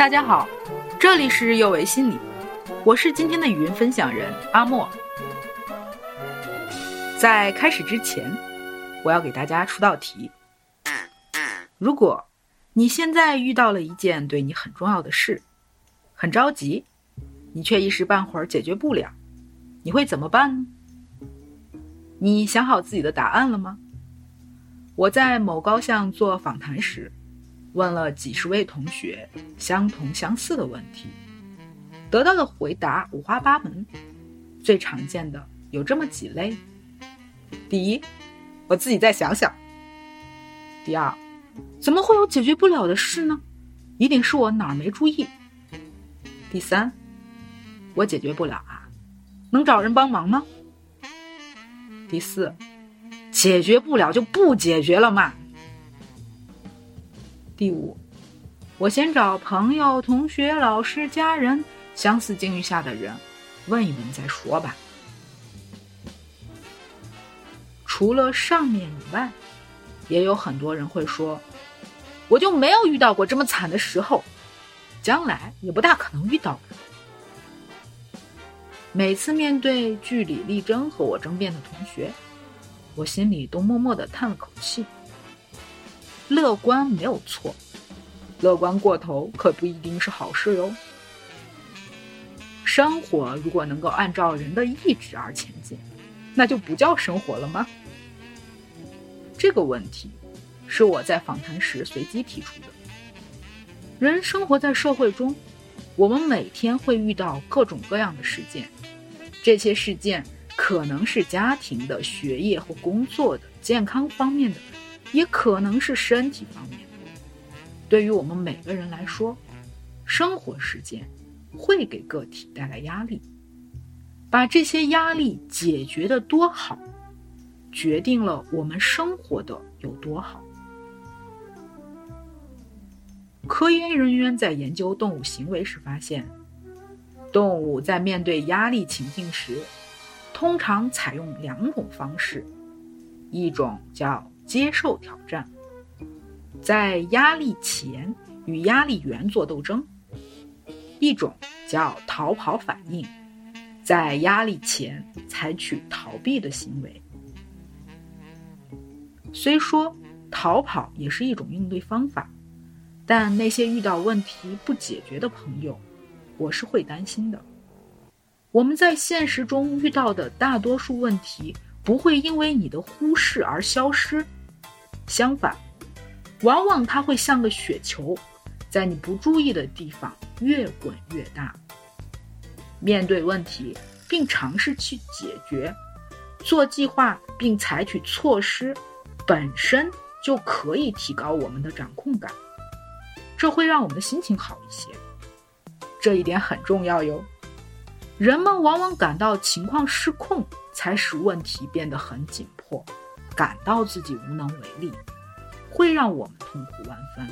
[0.00, 0.48] 大家好，
[0.98, 2.18] 这里是有为心理，
[2.86, 4.88] 我是今天的语音分享人阿莫。
[7.18, 8.34] 在开始之前，
[9.04, 10.30] 我要给大家出道题：
[11.76, 12.26] 如果
[12.72, 15.42] 你现在遇到了一件对你很重要的事，
[16.14, 16.86] 很着急，
[17.52, 19.12] 你却一时半会儿解决不了，
[19.82, 20.66] 你会怎么办呢？
[22.18, 23.76] 你想好自己的答案了吗？
[24.96, 27.12] 我在某高校做访谈时。
[27.72, 31.08] 问了几十位同学相同相似的问题，
[32.10, 33.86] 得到的回答五花八门。
[34.62, 36.54] 最常见的有这么几类：
[37.68, 38.00] 第一，
[38.66, 39.50] 我自己再想想；
[40.84, 41.14] 第二，
[41.80, 43.40] 怎么会有解决不了的事呢？
[43.98, 45.26] 一定是我哪儿没注意；
[46.50, 46.92] 第三，
[47.94, 48.88] 我解决不了啊，
[49.50, 50.42] 能找人帮忙吗？
[52.08, 52.54] 第四，
[53.30, 55.32] 解决不了就不解决了嘛。
[57.60, 57.94] 第五，
[58.78, 61.62] 我先找朋友、同学、老师、家人，
[61.94, 63.14] 相似境遇下的人，
[63.66, 64.74] 问一问再说吧。
[67.84, 69.30] 除了上面以外，
[70.08, 71.38] 也有很多人会说，
[72.28, 74.24] 我就没有遇到过这么惨的时候，
[75.02, 76.58] 将来也不大可能遇到。
[78.92, 82.10] 每次面对据理力争和我争辩的同学，
[82.94, 84.82] 我心里都默默的叹了口气。
[86.30, 87.54] 乐观没有错，
[88.40, 90.72] 乐观过头可不一定是好事哟。
[92.64, 95.76] 生活如果能够按照人的意志而前进，
[96.36, 97.66] 那就不叫生活了吗？
[99.36, 100.08] 这个问题
[100.68, 102.68] 是我在访谈时随机提出的。
[103.98, 105.34] 人生活在社会中，
[105.96, 108.68] 我们每天会遇到各种各样的事件，
[109.42, 114.60] 这些事件可能是家庭的、学业或工作的、健康方面的。
[115.12, 116.80] 也可能是身体方面。
[117.88, 119.36] 对于我们每个人来说，
[120.04, 121.04] 生活时间
[121.56, 123.20] 会给个体带来压力。
[124.30, 126.78] 把这些压力解决的多好，
[127.72, 130.40] 决定了我们生活的有多好。
[133.48, 136.24] 科研人员在研究动物行为时发现，
[137.32, 139.58] 动物在面对压力情境时，
[140.32, 142.46] 通常采用两种方式，
[143.32, 144.29] 一种叫。
[144.50, 145.48] 接受挑战，
[146.60, 148.12] 在压力前
[148.46, 149.80] 与压力源做斗争；
[150.98, 151.32] 一种
[151.68, 153.06] 叫逃跑反应，
[153.84, 157.00] 在压力前采取逃避的行为。
[159.32, 159.96] 虽说
[160.32, 162.28] 逃跑也是一种应对方法，
[163.06, 165.78] 但那些遇到问题不解决的朋友，
[166.38, 167.40] 我是会担心的。
[168.50, 174.26] 我们在现实中遇到的大多数问题，不会因为你的忽视而消失。
[175.10, 175.56] 相反，
[176.42, 178.16] 往往它会像个雪球，
[178.70, 181.52] 在你不注意的地方越滚越大。
[182.78, 183.76] 面对问题
[184.08, 185.74] 并尝试去解决，
[186.44, 188.72] 做计划并采取措施，
[189.26, 189.90] 本身
[190.24, 192.30] 就可以提高我们的掌控感，
[193.36, 194.88] 这会让我们的心情好一些。
[196.00, 197.22] 这一点很重要哟。
[198.16, 202.84] 人们往往感到情况失控，才使问题变得很紧迫。
[203.34, 204.92] 感到自己无能为力，
[205.70, 207.28] 会让我们痛苦万分。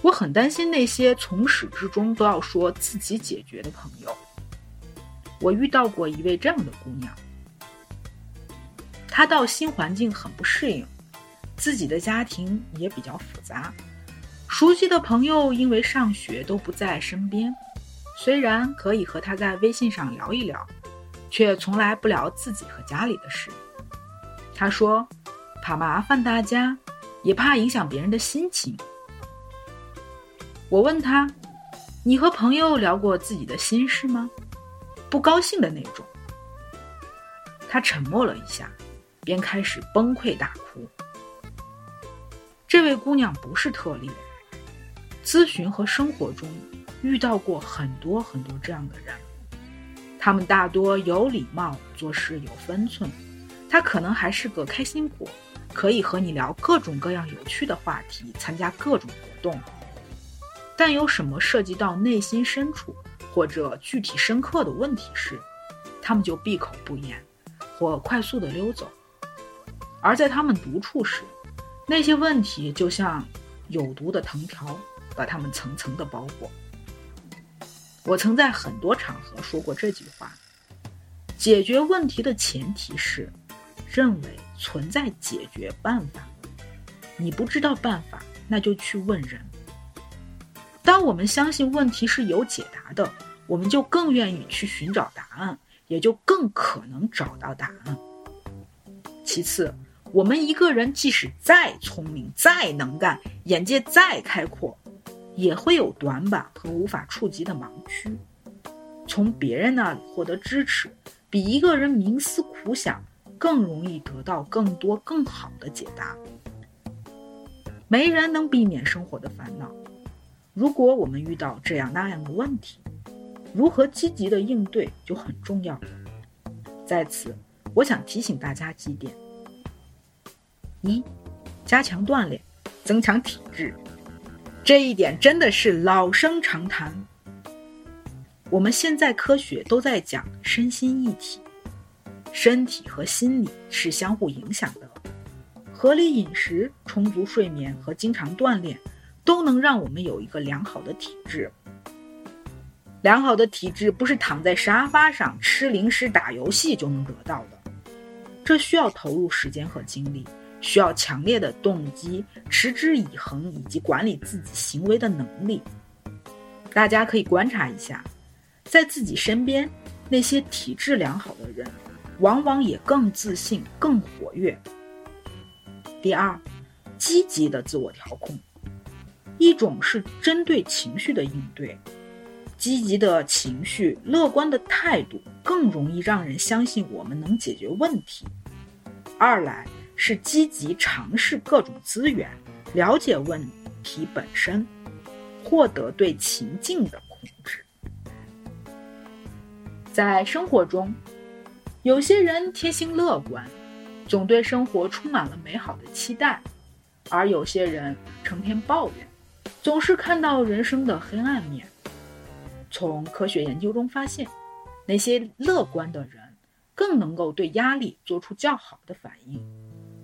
[0.00, 4.16] 我很担心那些从始至终都要说自己解决的朋友。
[5.40, 7.12] 我遇到过一位这样的姑娘，
[9.06, 10.86] 她到新环境很不适应，
[11.56, 13.72] 自己的家庭也比较复杂，
[14.48, 17.54] 熟悉的朋友因为上学都不在身边，
[18.16, 20.66] 虽然可以和她在微信上聊一聊，
[21.30, 23.50] 却从来不聊自己和家里的事。
[24.54, 25.06] 他说
[25.62, 26.76] ：“怕麻烦大家，
[27.22, 28.76] 也怕影响别人的心情。”
[30.70, 31.28] 我问他
[32.04, 34.30] ：“你和朋友聊过自己的心事吗？
[35.10, 36.04] 不高兴的那种。”
[37.68, 38.70] 他沉默了一下，
[39.22, 40.86] 便开始崩溃大哭。
[42.68, 44.10] 这位姑娘不是特例，
[45.24, 46.48] 咨询和生活中
[47.02, 49.14] 遇到过很多很多这样的人，
[50.18, 53.10] 他们大多有礼貌，做事有分寸。
[53.72, 55.26] 他可能还是个开心果，
[55.72, 59.58] 可以和你聊各种各样有趣的话题，参加各种活动。
[60.76, 62.94] 但有什么涉及到内心深处
[63.32, 65.40] 或者具体深刻的问题时，
[66.02, 67.18] 他们就闭口不言，
[67.78, 68.86] 或快速的溜走。
[70.02, 71.22] 而在他们独处时，
[71.86, 73.26] 那些问题就像
[73.68, 74.78] 有毒的藤条，
[75.16, 76.50] 把他们层层的包裹。
[78.04, 80.30] 我曾在很多场合说过这句话：
[81.38, 83.32] 解决问题的前提是。
[83.92, 86.26] 认为存在解决办法，
[87.18, 89.38] 你不知道办法，那就去问人。
[90.82, 93.12] 当我们相信问题是有解答的，
[93.46, 95.58] 我们就更愿意去寻找答案，
[95.88, 97.96] 也就更可能找到答案。
[99.24, 99.74] 其次，
[100.10, 104.76] 我们一个人即使再聪明、再能干，眼界再开阔，
[105.36, 108.16] 也会有短板和无法触及的盲区。
[109.06, 110.90] 从别人那里获得支持，
[111.28, 113.04] 比一个人冥思苦想
[113.42, 116.16] 更容易得到更多更好的解答。
[117.88, 119.68] 没人能避免生活的烦恼。
[120.54, 122.78] 如果我们遇到这样那样的问题，
[123.52, 125.88] 如何积极的应对就很重要了。
[126.86, 127.36] 在此，
[127.74, 129.12] 我想提醒大家几点：
[130.82, 131.02] 一、
[131.64, 132.40] 加强锻炼，
[132.84, 133.74] 增强体质。
[134.62, 136.94] 这一点真的是老生常谈。
[138.50, 141.40] 我们现在科学都在讲身心一体，
[142.32, 144.88] 身体和心理是相互影响的。
[145.72, 148.78] 合理饮食、充足睡眠和经常锻炼，
[149.24, 151.50] 都能让我们有一个良好的体质。
[153.02, 157.58] 良好的体质不是躺在沙发上吃零食、打游戏就能得到的，
[158.44, 160.24] 这需要投入时间和精力，
[160.60, 165.60] 需要强烈的动机、持之以恒以及管理自己行为的能力。
[166.72, 168.04] 大家可以观察一下，
[168.62, 169.68] 在自己身边
[170.08, 171.66] 那些体质良好的人，
[172.22, 174.56] 往往也更自信、更活跃。
[176.00, 176.38] 第二，
[176.96, 178.38] 积极的自我调控，
[179.38, 181.76] 一种是针对情绪的应对。
[182.56, 188.24] 积极的情绪、乐观的态度更容易让人相信我们能解决问题。
[189.18, 189.66] 二来
[189.96, 192.30] 是积极尝试各种资源，
[192.74, 193.44] 了解问
[193.82, 194.64] 题本身，
[195.42, 197.64] 获得对情境的控制。
[199.92, 200.94] 在生活中，
[201.82, 203.44] 有些人天性乐观，
[204.06, 206.38] 总对生活充满了美好的期待；
[207.10, 209.06] 而有些人成天抱怨，
[209.62, 211.66] 总是看到人生的黑暗面。
[212.70, 214.24] 从科学研究中发现，
[214.86, 216.22] 那些乐观的人
[216.72, 219.42] 更能够对压力做出较好的反应，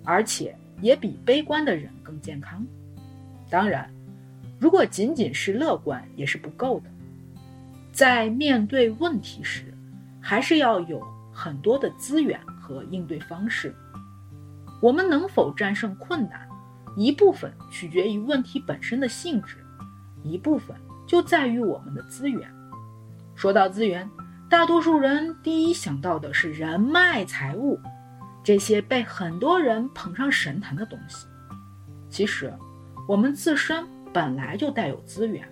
[0.03, 2.61] 而且也比悲观的人更健康。
[3.49, 3.89] 当然，
[4.59, 6.89] 如果仅仅是乐观也是不够的，
[7.93, 9.73] 在面对问题时，
[10.19, 11.01] 还是要有
[11.39, 13.73] 很多的资源和应对方式。
[14.81, 16.45] 我们能否战胜困难，
[16.97, 19.55] 一部分取决于问题本身的性质，
[20.21, 20.75] 一部分
[21.07, 22.51] 就在于我们的资源。
[23.35, 24.09] 说到资源，
[24.49, 27.79] 大多数人第一想到的是人脉、财物，
[28.43, 31.25] 这些被很多人捧上神坛的东西。
[32.09, 32.53] 其实，
[33.07, 35.47] 我们自身本来就带有资源，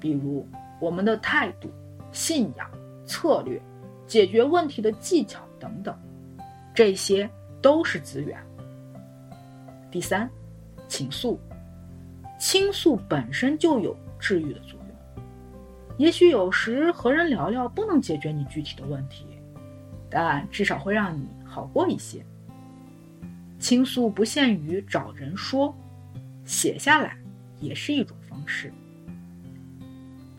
[0.00, 0.48] 比如
[0.80, 1.70] 我们的态度、
[2.10, 2.68] 信仰、
[3.06, 3.62] 策略、
[4.10, 5.96] 解决问题的技巧等等，
[6.74, 7.30] 这些
[7.62, 8.36] 都是资源。
[9.88, 10.28] 第三，
[10.88, 11.38] 倾诉，
[12.36, 15.24] 倾诉本身就有治愈的作用。
[15.96, 19.24] 也许有时和人聊聊不能解决你具体的问题，
[20.10, 22.20] 但至少会让你好过一些。
[23.60, 25.72] 倾诉不限于找人说，
[26.44, 27.16] 写下来
[27.60, 28.72] 也是一种方式。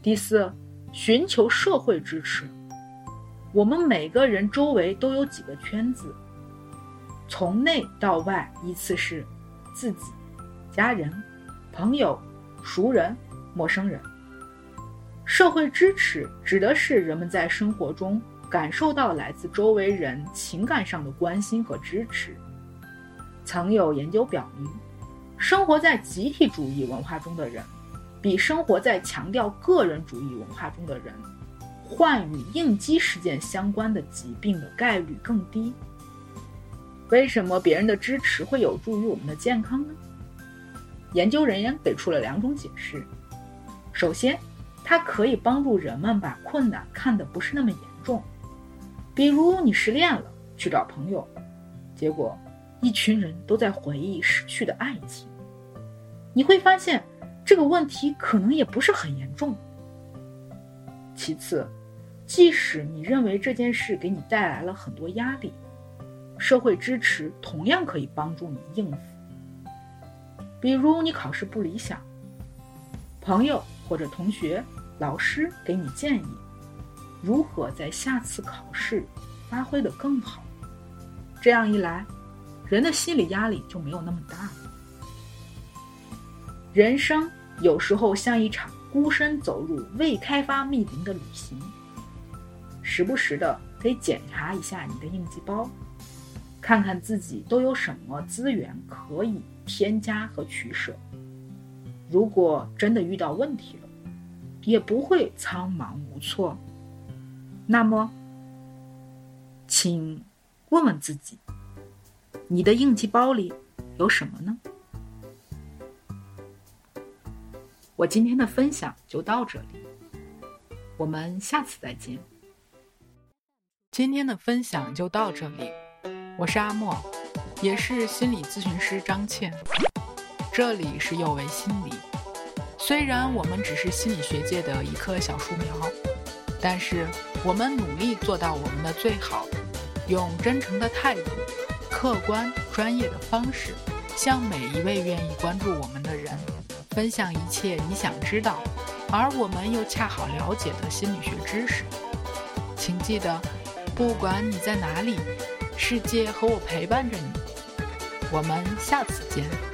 [0.01, 0.51] 第四，
[0.91, 2.43] 寻求社会支持。
[3.53, 6.15] 我们每个人周围都有几个圈子，
[7.27, 9.25] 从内到外依次是
[9.75, 10.11] 自己、
[10.71, 11.11] 家人、
[11.73, 12.17] 朋友、
[12.63, 13.15] 熟人、
[13.53, 13.99] 陌生人。
[15.25, 22.35] 社会支持指的是人们在生活中感受到来自周围人情感上的关心和支持。
[23.43, 24.69] 曾有研究表明，
[25.37, 27.61] 生活在集体主义文化中的人，
[28.21, 31.13] 比生活在强调个人主义文化中的人，
[31.91, 35.73] 患与应激事件相关的疾病的概率更低。
[37.09, 39.93] 为什么别人的支持会有助于我们的健康呢？
[41.11, 43.05] 研究人员给出了两种解释。
[43.91, 44.39] 首先，
[44.85, 48.23] 它可以帮助人们把困难看得不是那么严重，
[49.13, 50.23] 比如你失恋了，
[50.55, 51.27] 去找朋友，
[51.93, 52.39] 结果
[52.81, 55.27] 一群人都在回忆失去的爱情，
[56.33, 57.03] 你会发现
[57.43, 59.53] 这个问题可能也不是很严重。
[61.13, 61.67] 其次，
[62.31, 65.51] 即使你认为这件事给你带来了很多压力，
[66.39, 68.97] 社会支持同样可以帮助你应付。
[70.61, 72.01] 比如你考试不理想，
[73.19, 73.61] 朋友。
[73.85, 74.63] 或者同学、
[74.99, 76.25] 老师给你建议，
[77.21, 79.03] 如何在下次考试
[79.49, 80.41] 发挥的更好？
[81.41, 82.05] 这样一来，
[82.69, 84.51] 人的心理压力就没有那么大了。
[86.71, 91.61] 人生有时候像一场孤身走入未开发密林的旅行，
[93.01, 95.67] 时不时的得检查一下你的应急包，
[96.61, 100.95] 看看自己都有什么资源可以添加和取舍。
[102.11, 103.89] 如果真的遇到问题了，
[104.61, 106.55] 也不会苍茫无措。
[107.65, 108.11] 那么，
[109.67, 110.23] 请
[110.69, 111.39] 问问自己，
[112.47, 113.51] 你的应急包里
[113.97, 114.55] 有什么呢？
[117.95, 119.87] 我今天的分享就到这里，
[120.97, 122.19] 我们下次再见。
[123.91, 125.69] 今天的分享就到这里，
[126.37, 126.95] 我是阿莫，
[127.61, 129.53] 也是心理咨询师张倩，
[130.53, 131.91] 这里是有为心理。
[132.77, 135.91] 虽然我们只是心理学界的一棵小树苗，
[136.61, 137.05] 但是
[137.43, 139.45] 我们努力做到我们的最好，
[140.07, 141.29] 用真诚的态度、
[141.89, 143.73] 客观专业的方式，
[144.15, 146.33] 向每一位愿意关注我们的人。
[146.91, 148.63] 分享一切你想知道，
[149.11, 151.83] 而我们又恰好了解的心理学知识。
[152.77, 153.39] 请记得，
[153.95, 155.17] 不管你在哪里，
[155.77, 157.23] 世界和我陪伴着你。
[158.31, 159.70] 我们下次见。